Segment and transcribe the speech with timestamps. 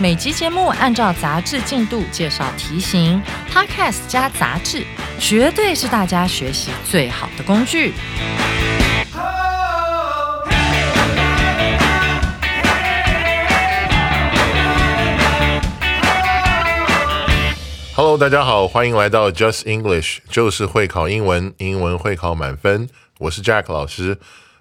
[0.00, 4.84] 每集节目按照杂志进度介绍题型，Podcast 加杂志，
[5.18, 7.92] 绝对是大家学习最好的工具。
[17.94, 22.88] Hello，大家好，欢迎来到 Just English，就是会考英文，英文会考满分。
[23.18, 24.18] 我是 Jack 老师。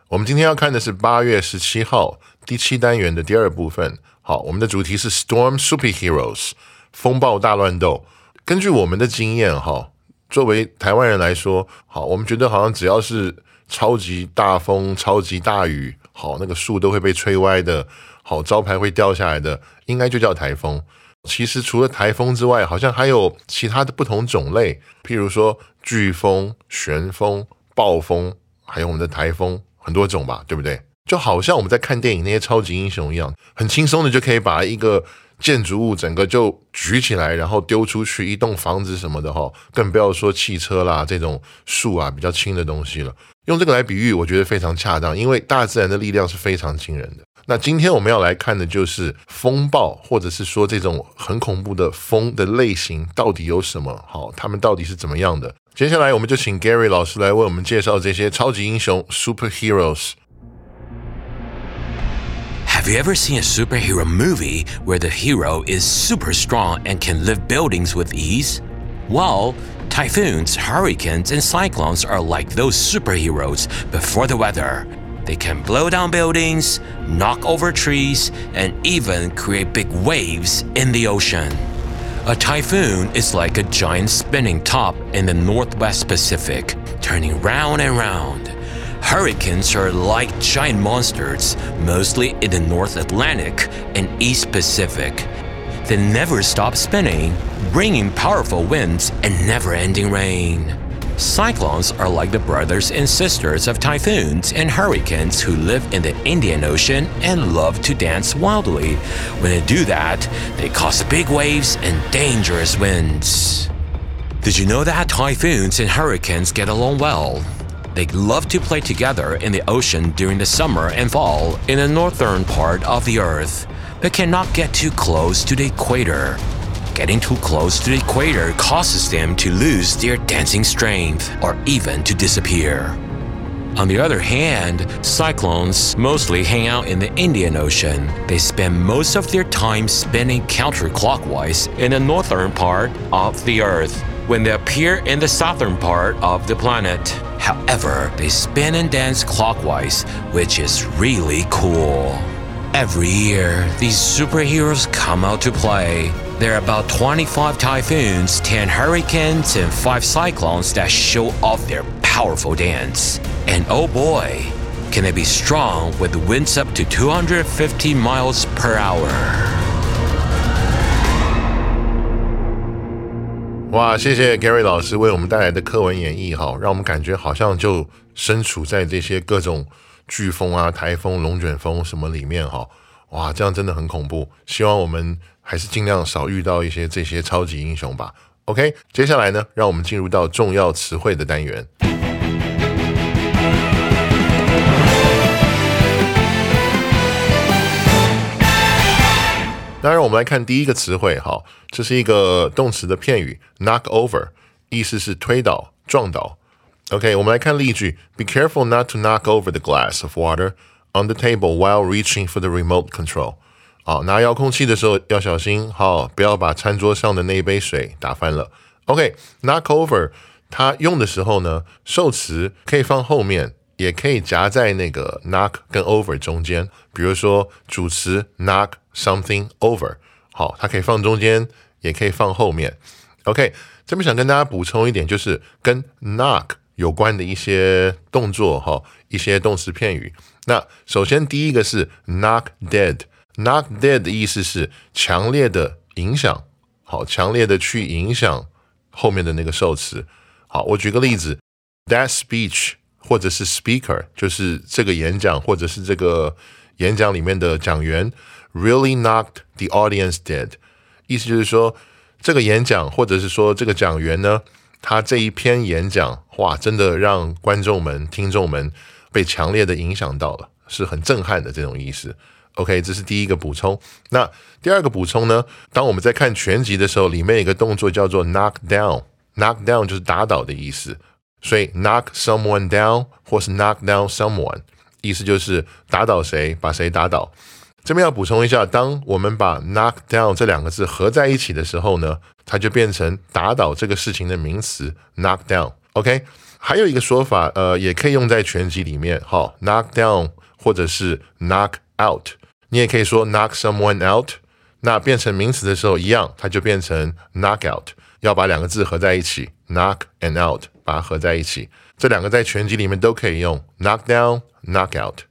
[0.09, 3.97] 我们今天要看的是八月十七号第七单元的第二部分。
[4.21, 6.51] 好，我们的主题是 Storm Superheroes，
[6.93, 8.05] 风暴大乱斗。
[8.45, 9.91] 根据我们的经验，哈，
[10.29, 13.35] 作为台湾人来说，好，我们觉得好像只要是
[13.67, 17.87] 超级大风、超级大雨，好，那个树都会被吹歪的，
[18.23, 20.83] 好，招牌会掉下来的，应该就叫台风。
[21.23, 28.35] 其实除了台风之外，好像还有其他的不同种类，譬如说飓风、旋风、暴风，
[28.65, 30.81] 还有我们的台风，很多种吧，对不对？
[31.11, 35.03] 就好像我们在看电影那些超级英雄一样，很轻松的就可以把一个
[35.39, 43.13] 建筑物整个就举起来，然后丢出去一栋房子什么的哈，更不要说汽车啦这种树啊比较轻的东西了。
[43.47, 47.23] 用这个来比喻，我觉得非常恰当，因为大自然的力量是非常惊人的。
[47.47, 54.01] 那今天我们要来看的就是风暴，或者是说这种很恐怖的风的类型到底有什么？
[54.07, 55.53] 好，他们到底是怎么样的？
[55.75, 60.11] 接下来我们就请 Gary 老师来为我们介绍这些超级英雄 （superheroes）。
[62.81, 67.47] Have you ever seen a superhero movie where the hero is super strong and can lift
[67.47, 68.59] buildings with ease?
[69.07, 69.53] Well,
[69.89, 74.87] typhoons, hurricanes, and cyclones are like those superheroes before the weather.
[75.25, 81.05] They can blow down buildings, knock over trees, and even create big waves in the
[81.05, 81.53] ocean.
[82.25, 87.95] A typhoon is like a giant spinning top in the Northwest Pacific, turning round and
[87.95, 88.51] round.
[89.01, 95.27] Hurricanes are like giant monsters, mostly in the North Atlantic and East Pacific.
[95.87, 97.35] They never stop spinning,
[97.73, 100.77] bringing powerful winds and never ending rain.
[101.17, 106.17] Cyclones are like the brothers and sisters of typhoons and hurricanes who live in the
[106.25, 108.95] Indian Ocean and love to dance wildly.
[109.41, 110.21] When they do that,
[110.57, 113.69] they cause big waves and dangerous winds.
[114.41, 117.43] Did you know that typhoons and hurricanes get along well?
[117.93, 121.87] They love to play together in the ocean during the summer and fall in the
[121.87, 123.67] northern part of the Earth,
[124.01, 126.37] but cannot get too close to the equator.
[126.95, 132.01] Getting too close to the equator causes them to lose their dancing strength or even
[132.05, 132.97] to disappear.
[133.77, 138.09] On the other hand, cyclones mostly hang out in the Indian Ocean.
[138.27, 144.01] They spend most of their time spinning counterclockwise in the northern part of the Earth
[144.27, 147.09] when they appear in the southern part of the planet.
[147.39, 152.17] However, they spin and dance clockwise, which is really cool.
[152.73, 156.11] Every year, these superheroes come out to play.
[156.39, 162.55] There are about 25 typhoons, 10 hurricanes, and 5 cyclones that show off their powerful
[162.55, 163.19] dance.
[163.47, 164.45] And oh boy,
[164.91, 169.60] can they be strong with winds up to 250 miles per hour.
[173.71, 179.65] 哇，谢谢 Gary 老师为我们带来的课文演绎哈，让我们感觉好像就身处在这些各种
[180.09, 182.67] 飓风啊、台风、龙卷风什么里面哈。
[183.11, 184.29] 哇，这样真的很恐怖。
[184.45, 188.13] 希望我们还是尽量少遇到一些这些超级英雄吧。
[188.43, 191.65] OK，接下来呢，让我们进入到重要词汇的单元。
[199.81, 204.27] 当然，我们来看第一个词汇，哈，这是一个动词的片语，knock over，
[204.69, 206.37] 意思是推倒、撞倒。
[206.91, 210.53] OK，我们来看例句：Be careful not to knock over the glass of water
[210.93, 213.37] on the table while reaching for the remote control。
[213.83, 218.51] 好，拿遥控器的时候要小心，好，不要把餐桌上的那一杯水打翻了。
[218.85, 220.11] OK，knock over，
[220.51, 223.55] 它用的时候呢，受词可以放后面。
[223.81, 229.97] 也可以夹在那个 knock 跟 over 中间，比如说主词 knock something over，
[230.31, 231.47] 好，它可以放中间，
[231.79, 232.77] 也可以放后面。
[233.23, 233.53] OK，
[233.87, 240.13] 这边想跟大家补充一点，就是跟 knock 有关的一些动作哈，一些动词片语。
[240.45, 246.43] 那首先第一个是 knock dead，knock dead 的意思是强烈的影响，
[246.83, 248.47] 好，强烈的去影响
[248.91, 250.05] 后面的那个受词。
[250.47, 251.39] 好，我举个例子
[251.85, 256.35] ，that speech 或者是 speaker，就是这个演讲或者是这个
[256.77, 258.11] 演讲里面的讲员
[258.53, 260.51] ，really knocked the audience dead。
[261.07, 261.75] 意思就是说，
[262.21, 264.41] 这个演讲或者是说这个讲员呢，
[264.81, 268.71] 他这一篇演讲，哇，真的让观众们、听众们
[269.11, 272.15] 被强烈的影响到了，是很震撼的这种意思。
[272.55, 273.79] OK，这是第一个补充。
[274.09, 274.29] 那
[274.61, 275.43] 第二个补充呢？
[275.73, 279.03] 当我们在看全集的时候，里面有个动作叫做 knock down。
[279.37, 280.97] knock down 就是打倒的意思，
[281.41, 284.61] 所以 knock someone down 或是 knock down someone，
[285.01, 287.31] 意思就是打倒谁，把谁打倒。
[287.83, 295.73] 这边要补充一下，当我们把 knock down 这两个字合在一起的时候呢，它就变成打倒这个事情的名词 knock down。
[295.93, 296.23] OK，
[296.59, 302.29] 还有一个说法，呃，也可以用在全集里面，好，knock down 或者是 knock out，
[302.69, 304.33] 你也可以说 knock someone out。
[304.81, 307.89] 那变成名词的时候一样，它就变成 knock out。
[308.21, 311.69] 要把两个字合在一起，knock and out，把它合在一起。
[311.97, 315.21] 这两个在全集里面都可以用，knock down，knock out。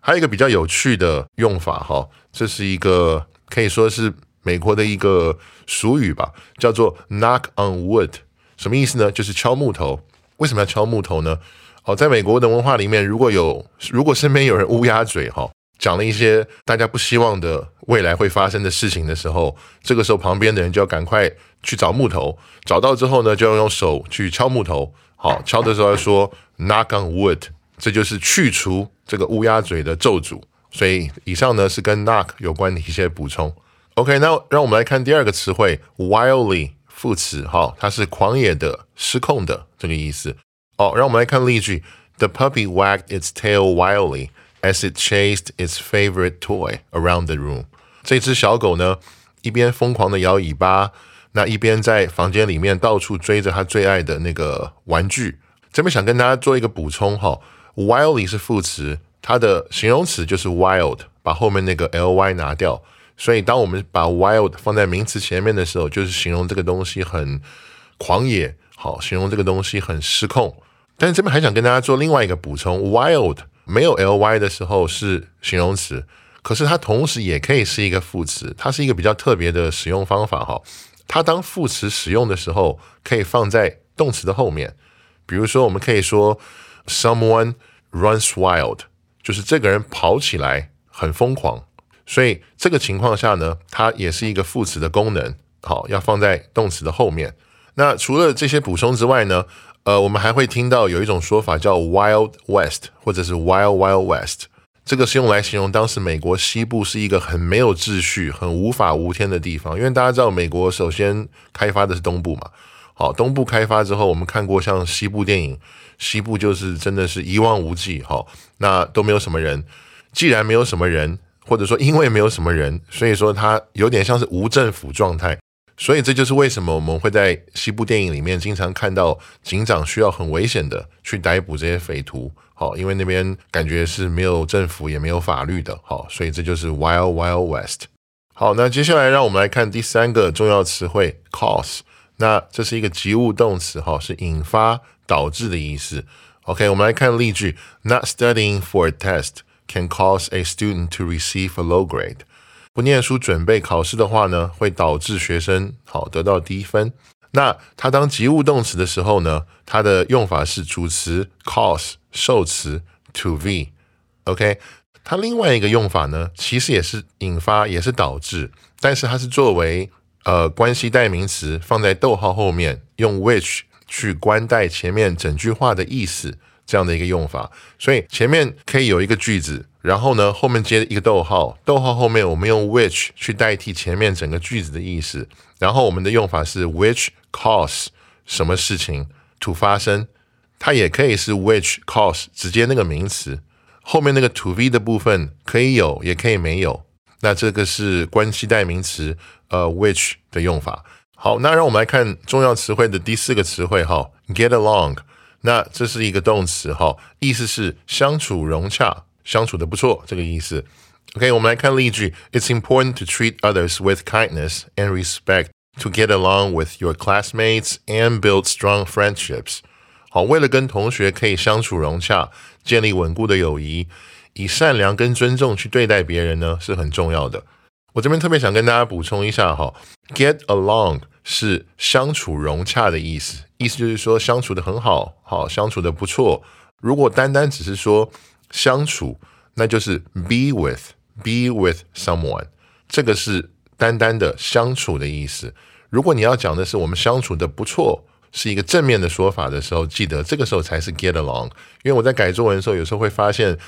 [0.00, 4.12] 还有一个比较有趣的用法哈，这是一个可以说是
[4.42, 8.12] 美国的一个俗语吧，叫做 knock on wood。
[8.56, 9.10] 什么意思呢？
[9.10, 10.00] 就是敲木头。
[10.38, 11.38] 为什么要敲木头呢？
[11.84, 15.50] 哦，在美国的文化里面，如果有如果身边有人乌鸦嘴哈。
[15.82, 21.28] 讲了一些大家不希望的未来会发生的事情的时候，这个时候旁边的人就要赶快
[21.60, 24.94] 去找木头，找到之后呢，就要用手去敲木头。
[25.16, 27.40] 好，敲的时候要说 knock on wood，
[27.78, 30.40] 这就是去除这个乌鸦嘴的咒诅。
[30.70, 33.52] 所以以上呢是跟 knock 有关的一些补充。
[33.94, 40.36] OK，那让我们来看第二个词汇 wildly 副词，好，它是狂野的、失控的这个意思。
[40.78, 41.82] 好，让我们来看例句
[42.18, 44.28] ：The puppy wagged its tail wildly。
[44.62, 47.64] As it chased its favorite toy around the room，
[48.04, 48.98] 这只小狗呢，
[49.42, 50.92] 一边疯狂的摇尾巴，
[51.32, 55.40] 那一边在房间里面到处追着它最爱的那个玩具。
[55.72, 57.40] 这边想跟大家做一个补充哈
[57.74, 62.80] ，wildly 是副词，它的形容词就是 wild，把后面那个 ly 拿掉。
[63.16, 67.40] 所以当我们把 wild 放在名词前面的时候，就是形容这个东西很
[67.98, 70.56] 狂野，好，形容这个东西很失控。
[70.96, 73.38] 但是这边还想跟大家做另外一个补充，wild。
[73.72, 76.04] 没有 ly 的时候是形容词，
[76.42, 80.60] 可是它同时也可以是一个副词，它是一个比较特别的使用方法哈。
[81.08, 84.76] 它当副词使用的时候，可以放在动词的后面。
[85.24, 86.38] 比如说，我们可以说
[86.86, 87.54] someone
[87.92, 88.80] runs wild，
[89.22, 91.64] 就是这个人跑起来很疯狂。
[92.04, 97.34] 所以这个情况下呢，它也是一个副词的功能，好，要放在动词的后面。
[97.76, 99.46] 那除了这些补充之外呢？
[99.84, 104.46] 呃，我们还会听到有一种说法叫 Wild West，或者是 Wild Wild West，
[104.84, 109.76] 这个是用来形容当时美国西部是一个很没有秩序、很无法无天的地方。
[109.76, 112.42] 因为大家知道，美国首先开发的是东部嘛，
[112.94, 115.58] 好，东部开发之后，我们看过像西部电影，
[115.98, 118.28] 西部就是真的是一望无际，好，
[118.58, 119.64] 那都没有什么人。
[120.12, 125.36] 既然没有什么人，或者说因为没有什么人，所以说它有点像是无政府状态。
[125.76, 137.86] 所以这就是为什么我们会在西部电影里面经常看到警长需要很危险的去逮捕这些匪徒，好，因为那边感觉是没有政府也没有法律的，好，所以这就是 Wild Wild West。
[138.34, 141.80] 好，那接下来让我们来看第三个重要词汇 cause，
[142.16, 146.04] 那这是一个及物动词，哈，是引发、导致的意思。
[146.44, 149.38] OK，我们来看例句：Not studying for a test
[149.68, 152.18] can cause a student to receive a low grade。
[152.74, 156.92] 不念书准备考试的话呢，会导致学生好得到低分。
[157.32, 163.68] 那它当及物动词的时候呢，它的用法是主词 cause 受词 to be。
[164.24, 164.58] OK，
[165.04, 168.50] 它另外一个用法呢，其实也是引发，也是导致，
[168.80, 169.90] 但是它是作为
[170.24, 176.38] 呃关系代名词放在逗号后面，用 which 去关代前面整句话的意思。
[176.72, 187.88] 这样的一个用法，所以前面可以有一个句子，然后呢后面接一个逗号，逗号后面我们用 which 去代替前面整个句子的意思，然后我们的用法是 which cause
[188.24, 189.06] 什么事情
[189.38, 190.08] to 发生，
[190.58, 193.42] 它也可以是 which cause 直接那个名词，
[193.82, 196.86] 后面那个 to be 的部分可以有也可以没有，
[197.20, 199.18] 那这个是关系代名词
[199.50, 200.86] 呃 which 的用法。
[201.14, 204.96] 好，那让我们来看重要词汇的第四个词汇哈，get along。
[205.42, 210.64] 那这是一个动词哈，意思是相处融洽，相处的不错这个意思。
[211.14, 215.48] OK，我们来看例句：It's important to treat others with kindness and respect
[215.80, 219.58] to get along with your classmates and build strong friendships。
[220.10, 222.30] 好，为了跟同学可以相处融洽，
[222.62, 223.88] 建立稳固的友谊，
[224.34, 227.44] 以善良跟尊重去对待别人呢，是很重要的。
[227.94, 229.74] 我这边特别想跟大家补充一下哈
[230.14, 236.42] ，get along 是相处融洽的意思，意思就是说相处的很好，好相处的不错。
[236.80, 238.10] 如果单单只是说
[238.50, 239.18] 相处，
[239.54, 242.46] 那就是 be with，be with someone，
[242.88, 245.54] 这个是单单的相处的意思。
[245.90, 248.04] 如果你要讲的是我们相处的不错。
[248.34, 251.50] 是一个正面的说法的时候，记得这个时候才是 get along。
[251.82, 253.58] 因为我在改作文的时候，有时候会发现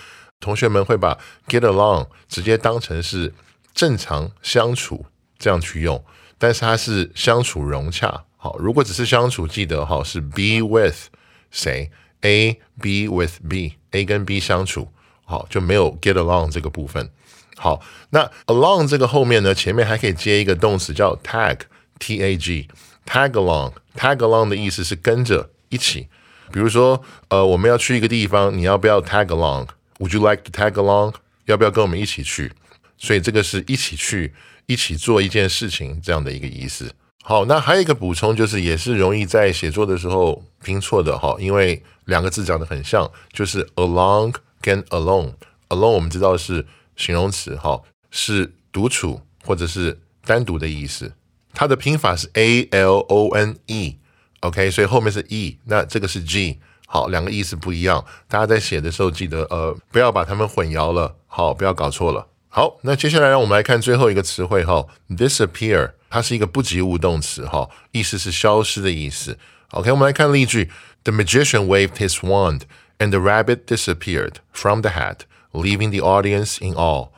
[0.40, 3.34] 同学们会把 get along 直接当成是
[3.74, 5.04] 正常相处
[5.38, 6.02] 这样去用，
[6.44, 8.22] 但是它是相处融洽。
[8.36, 11.06] 好，如果只是相处，记得哈是 be with
[11.50, 14.90] 谁 A be with B，A 跟 B 相处，
[15.24, 17.10] 好就没有 get along 这个部分。
[17.56, 21.60] 好，那 along 这个后面呢，前面还可以接一个动词叫 tag
[21.98, 22.68] T A G。
[23.06, 26.08] Tag along，tag along 的意思是跟着一起。
[26.52, 31.14] 比如说，呃，我们要去一个地方，你要不要 tag along？Would you like to tag along？
[31.46, 32.52] 要不要跟我们一起去？
[32.98, 34.34] 所以这个是一起去，
[34.66, 36.92] 一起做一件事情这样的一个意思。
[37.22, 45.32] 好，那还有一个补充，就是也是容易在写作的时候拼错的哈，因为两个字长得很像，就是 along 跟 alone。
[45.70, 46.66] alone 我们知道是
[46.96, 47.80] 形容词哈，
[48.10, 51.14] 是独处或者是单独的意思。
[51.54, 62.26] 它的拼法是 A L O N E，OK，所以后面是 E，那这个是 G，好，两个意思不一样，大家在写的时候记得呃不要把它们混淆了，好，不要搞错了。
[62.56, 69.36] 好，那接下来让我们来看最后一个词汇哈，disappear，它是一个不及物动词哈，意思是消失的意思。
[69.72, 70.70] OK，我们来看例句
[71.02, 72.60] ：The magician waved his wand
[72.98, 77.08] and the rabbit disappeared from the hat, leaving the audience in awe。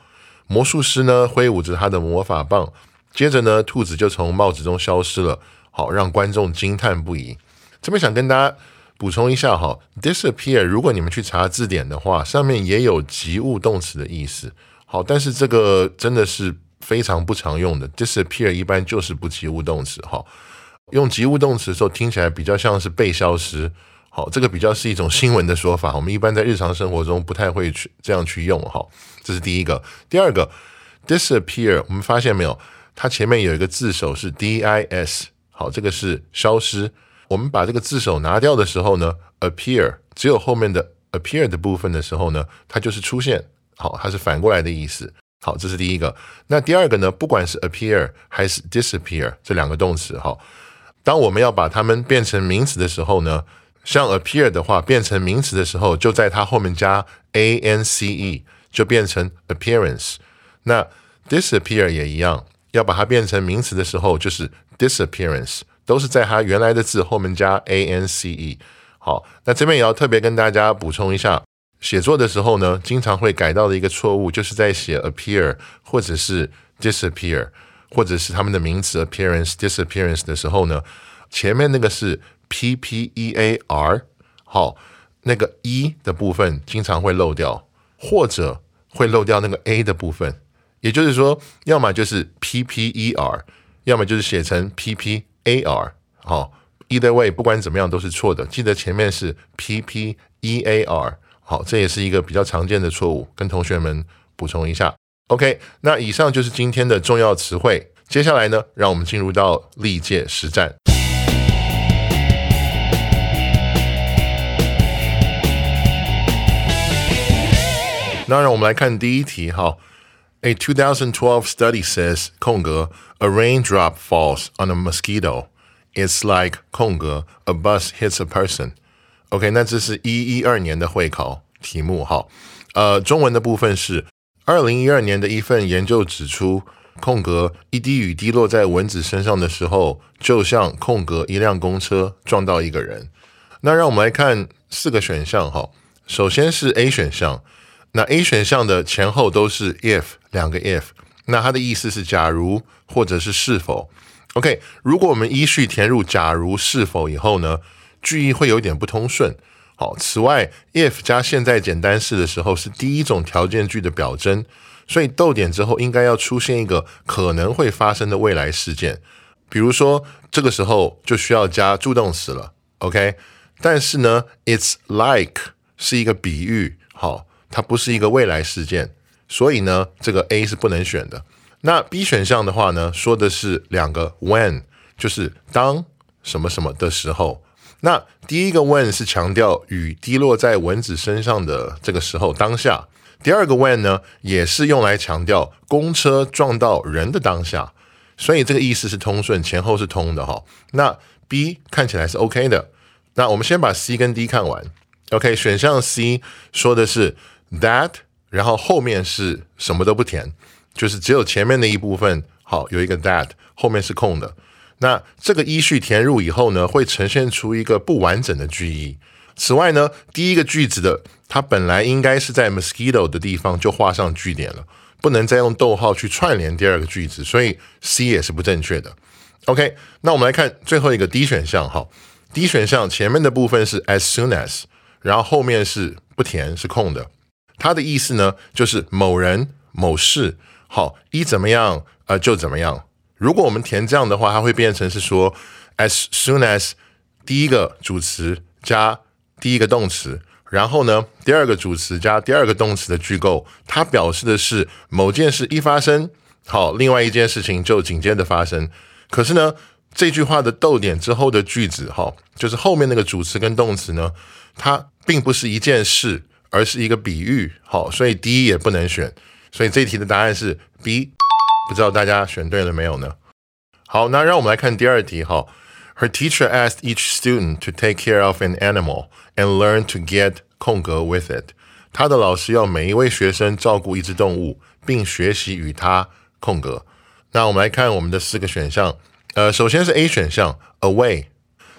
[0.47, 2.73] 魔术师呢挥舞着他的魔法棒。
[3.13, 5.39] 接着呢，兔子就从帽子中消失了，
[5.71, 7.37] 好让观众惊叹不已。
[7.83, 8.57] 这边想跟大家
[8.97, 14.55] 补充一下哈，disappear，如果你们去查字典的话，上面也有及物动词的意思。
[14.87, 20.01] 好，但是这个真的是非常不常用的，disappear 一般就是不及物动词。
[20.03, 20.25] 哈，
[20.93, 23.71] 用及物动词的时候听起来比较像是被消失。
[24.09, 28.59] 好，这个比较是一种新闻的说法，我们一般在日常生活中不太会去这样去用。
[28.63, 28.83] 哈，
[29.23, 29.83] 这是第一个。
[30.09, 30.51] 第二个
[31.07, 32.59] ，disappear，我们发现没有？
[32.95, 36.91] 它前面有一个字首是 dis，好，这个是消失。
[37.29, 43.45] 我们把这个字首拿掉的时候呢，appear 只有后面的 appear 的部分的时候呢，它就是出现，
[43.77, 45.13] 好，它是反过来的意思。
[45.43, 46.15] 好，这是第一个。
[46.49, 50.37] 那第二个呢，不管是 appear 还是 disappear 这两个动词，哈，
[51.03, 53.45] 当我们要把它们变成名词的时候呢，
[53.85, 60.17] 像 appear 的话，变成名词的时候，就在它后面加 a n c e，就变成 appearance。
[60.65, 60.87] 那
[61.29, 62.45] disappear 也一样。
[62.73, 68.59] 要把它变成名词的时候，就是 disappearance，都是在它原来的字后面加 a n c e。
[68.99, 71.43] 好，那这边也要特别跟大家补充一下，
[71.81, 77.49] 写作的时候呢，经常会改到的一个错误，就是在写 appear 或者是 disappear，
[77.91, 80.83] 或者是他们的名词 appearance disappearance 的时候呢，
[81.31, 84.03] 前面那个是 p p e a r，
[84.45, 84.77] 好，
[85.23, 87.69] 那个 e 的部分经常会漏掉，
[87.99, 90.41] 或者会漏掉那个 a 的部分。
[90.81, 93.45] 也就是说，要么就是 p p e r，
[93.85, 95.95] 要么就是写成 p p a r。
[96.17, 96.53] 好
[96.89, 98.47] ，either way，不管怎么样都是错的。
[98.47, 101.19] 记得前面是 p p e a r。
[101.49, 104.93] 好，这也是一个比较常见的错误，跟同学们补充一下。
[105.29, 107.93] OK，那以上就是今天的重要词汇。
[108.09, 110.75] 接下来呢，让我们进入到历届实战。
[118.27, 119.77] 那让我们来看第一题，哈。
[120.41, 125.47] A 2012 study says, 空格, a raindrop falls on a mosquito.
[125.95, 128.73] It's like 空格, a bus hits a person.
[129.31, 132.27] OK，那这是一一二年的会考题目哈。
[132.75, 134.07] 呃，中文的部分是
[134.45, 136.63] 二零一二年的一份研究指出，
[137.01, 143.11] 空格一滴雨滴落在蚊子身上的时候，就像空格一辆公车撞到一个人。
[143.63, 145.71] 那让我们来看四个选项哈。
[146.07, 147.43] 首先是 A 选项。
[147.93, 150.83] 那 A 选项的前后都是 if 两个 if，
[151.25, 153.89] 那它的意思是假如或者是是否。
[154.35, 157.61] OK，如果我们依序填入假如是否以后呢，
[158.07, 159.35] 句意会有点不通顺。
[159.75, 164.45] 好，此外 if 加现在简单式的时候是第一种条件句的表征，
[164.87, 169.01] 所以逗点之后应该要出现一个可能会发生的未来事件，
[169.49, 172.53] 比如说这个时候就需要加助动词了。
[172.79, 173.17] OK，
[173.61, 176.79] 但是呢，it's like 是一个比喻。
[176.95, 177.27] 好。
[177.49, 178.91] 它不是一个未来事件，
[179.29, 181.25] 所以呢，这个 A 是不能选的。
[181.61, 184.65] 那 B 选项的话呢，说的是两个 when，
[184.99, 185.85] 就是当
[186.25, 187.46] 什么什么的时候。
[187.81, 192.89] 那第一个 when 是强调雨滴落在蚊子身上的这个时候当下，
[193.23, 197.73] 第二个 when 呢，也是用来强调公车撞到人的当下，
[198.17, 200.43] 所以这个意思是通顺，前后是通的哈。
[200.73, 202.71] 那 B 看起来是 OK 的。
[203.15, 204.65] 那我们先把 C 跟 D 看完。
[205.11, 206.21] OK，选项 C
[206.53, 207.17] 说的是
[207.61, 207.93] that，
[208.31, 210.33] 然后后面是什么都不填，
[210.75, 214.35] 就是只有前面的一部分好有一个 that，后面是空的。
[214.79, 218.99] 那这个依序填入以后呢，会呈现出一个不完整的句意。
[219.35, 224.65] 此外呢，第一个句子的它本来应该是在 mosquito 的地方就画上句点了，
[225.01, 228.95] 不能再用逗号去串联第二个句子，所以 C 也是不正确的。
[229.45, 231.87] OK，那我们来看最后一个 D 选项哈
[232.33, 234.63] ，D 选项前面的部分是 as soon as，
[235.03, 237.11] 然后后面是不填是空的，
[237.59, 242.86] 它的意思呢就是某人某事好一怎么样呃就怎么样。
[243.17, 245.35] 如果我们填这样的话，它会变成是说
[245.79, 246.73] as soon as
[247.25, 249.01] 第一个主词加
[249.41, 250.21] 第一个动词，
[250.51, 256.11] 然后呢第二个主词加第二个动词的句构，它表示的是某件事一发生，
[256.47, 258.71] 好，另外一件事情就紧接着发生。
[259.11, 259.55] 可是呢
[259.95, 264.13] 这句话的逗点之后的句子，哈，就是后面那个主词跟动词呢，
[264.55, 269.15] 它并不是一件事，而是一个比喻，好，所以 D 也不能选。
[269.51, 271.13] 所以这题的答案是 B。
[271.70, 273.16] 不知道大家选对了没有呢？
[273.88, 275.46] 好，那让我们来看第二题哈。
[276.00, 281.04] Her teacher asked each student to take care of an animal and learn to get 空格
[281.04, 281.52] with it。
[281.94, 286.86] 她的老师要每一位学生照顾一只动物，并学习与它空格。
[287.34, 288.98] 那我们来看我们的四个选项。
[289.36, 291.28] 呃，首先是 A 选项 away，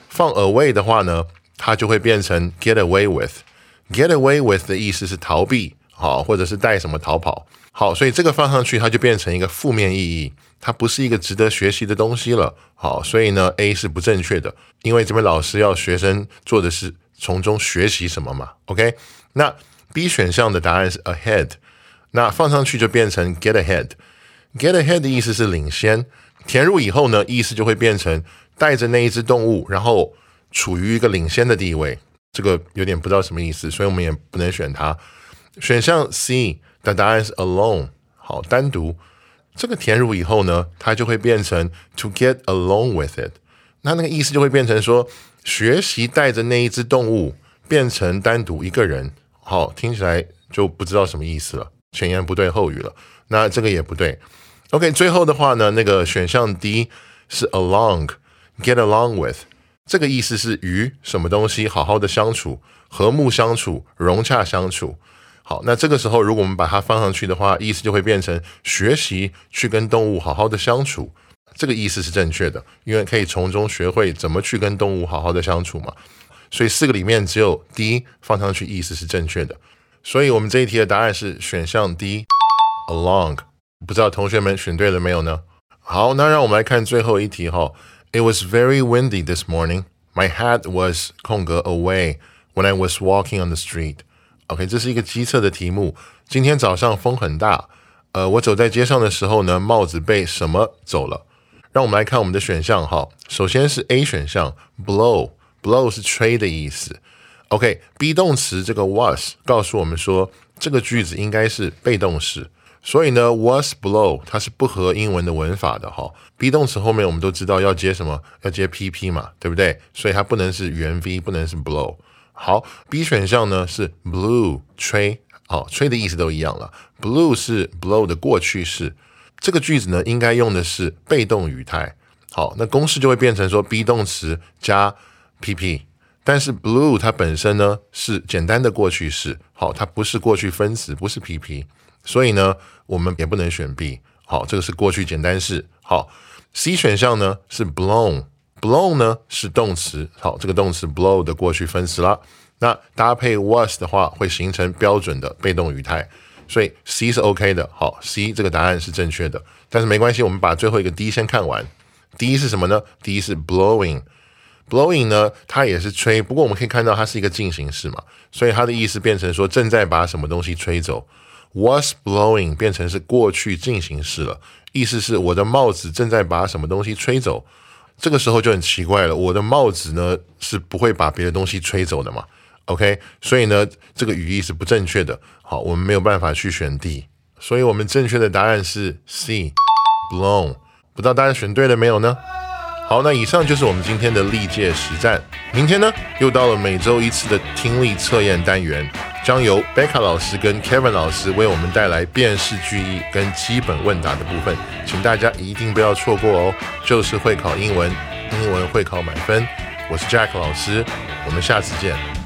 [0.09, 1.26] 放 away 的话呢，
[1.57, 7.48] 它就会变成 get away with。get away with 的意思是逃避， 好，或者是带什么逃跑。
[7.72, 12.56] 好，所以这个放上去，它就变成一个负面意义，它不是一个值得学习的东西了。
[12.75, 18.51] 好，所以呢，A 是不正确的，因为这边老师要学生做的是从中学习什么嘛。
[18.66, 18.96] OK，
[19.34, 19.56] 那
[19.94, 21.51] B 选项的答案是 ahead，
[22.12, 23.90] 那放上去就变成 get ahead。
[24.57, 26.05] get ahead 的意思是领先，
[26.46, 28.24] 填入以后呢，意思就会变成
[28.57, 30.14] 带着那一只动物，然后
[30.51, 31.98] 处于一个领先的地位。
[32.31, 34.96] 这个有点不知道什么意思，所以我们也不能选它。
[35.59, 36.59] 选项 C。
[36.83, 38.96] 的答案是 alone，好，单独。
[39.57, 43.33] 这个填入以后呢，它就会变成 to get along with it。
[43.81, 45.05] 那那个意思就会变成说，
[45.43, 47.35] 学习带着那一只动物
[47.67, 49.11] 变成单独一个人。
[49.41, 52.96] 好，听起来就不知道什么意思了，前言不对后语了。
[53.27, 54.17] 那这个也不对。
[54.70, 56.89] OK，最后的话呢，那个选项 D
[57.27, 59.39] 是 along，get along with，
[59.85, 64.96] 这个意思是与什么东西好好的相处，和睦相处，融洽相处。
[65.50, 71.10] 好，那这个时候如果我们把它放上去的话，意思就会变成学习去跟动物好好的相处，
[71.55, 75.94] 这个意思是正确的，因为可以从中学会怎么去跟动物好好的相处嘛。
[76.51, 79.55] 所以四个里面只有 D 放上去意思是正确的，
[80.03, 83.38] 所以我们这一题的答案是选项 D，along。
[83.88, 85.44] 不知道同学们选对了没有呢？
[85.79, 87.72] 好，那让我们来看最后一题哈。
[88.12, 89.86] It was very windy this morning.
[90.14, 92.18] My hat was 空格 away
[92.53, 94.00] when I was walking on the street.
[94.48, 95.94] OK，这是一个机测的题目。
[96.25, 97.68] 今天早上风很大，
[98.14, 101.25] 呃，我走在街上的时候呢，帽子被什么走了？
[101.74, 103.10] 让我们来看我们的选项哈。
[103.27, 104.55] 首先是 A 选项
[104.86, 107.01] ，blow，blow 是吹的意思。
[107.50, 112.50] OK，be 动词这个 was 告诉我们说，这个句子应该是被动式，
[112.81, 116.10] 所以呢，was blow 它是不合英文的文法的哈。
[116.38, 118.24] be 动词后面我们都知道要接什么？
[118.44, 119.77] 要接 PP 嘛，对不对？
[119.94, 121.98] 所以它不能是原 V，不能是 blow。
[122.40, 126.72] 好，B 选项呢是 blue 吹，好吹的意思都一样了。
[127.02, 128.96] blue 是 blow 的过去式，
[129.40, 131.96] 这个句子呢应该用的是被动语态。
[132.32, 134.96] 好，那公式就会变成说 be 动词加
[135.42, 135.82] PP，
[136.24, 141.66] 但是 blue 它本身呢是简单的过去式，好，它不是过去分词，不是 PP，
[142.06, 144.02] 所以呢我们也不能选 B。
[144.26, 145.66] 好，这个是过去简单式。
[145.82, 146.10] 好
[146.54, 148.26] ，C 选项呢是 blown。
[148.68, 152.20] Blow 呢是动词，好，这个动词 blow 的过去分词了。
[152.60, 156.06] 那搭配 was 的话，会形成标准的被动语态，
[156.50, 157.70] 所以 C 是 OK 的。
[157.74, 159.42] 好，C 这个答案是正确的。
[159.70, 161.66] 但是没关系，我们把最后一个 D 先看完。
[162.18, 168.03] D 是什么呢？？D 是 blowing，blowing 呢它也是吹，不过我们可以看到它是一个进行式嘛，
[168.34, 171.08] 所以它的意思变成说正在把什么东西吹走。
[171.53, 174.40] was blowing 变成是过去进行式了，
[174.74, 177.46] 意思是我的帽子正在把什么东西吹走。
[177.98, 182.24] 这个时候就很奇怪了，我的帽子呢是不会把别的东西吹走的嘛
[182.66, 185.20] ？OK，所以呢这个语义是不正确的。
[185.42, 187.05] 好，我们没有办法去选 D，
[187.40, 190.55] 所以我们正确的答案是 C，blown。
[190.94, 192.16] 不知道大家选对了没有呢？
[192.88, 195.22] 好，那以上就是我们今天的历届实战。
[195.53, 198.90] 明天呢又到了每周一次的听力测验单元。
[199.27, 206.53] 将由 Becca 老师跟 Kevin 老师为我们带来辨识句意跟基本问答的部分，请大家一定不要错过哦！
[206.85, 207.92] 就是会考英文，
[208.31, 209.46] 英文会考满分。
[209.90, 210.81] 我是 Jack 老师，
[211.25, 212.17] 我们下次见。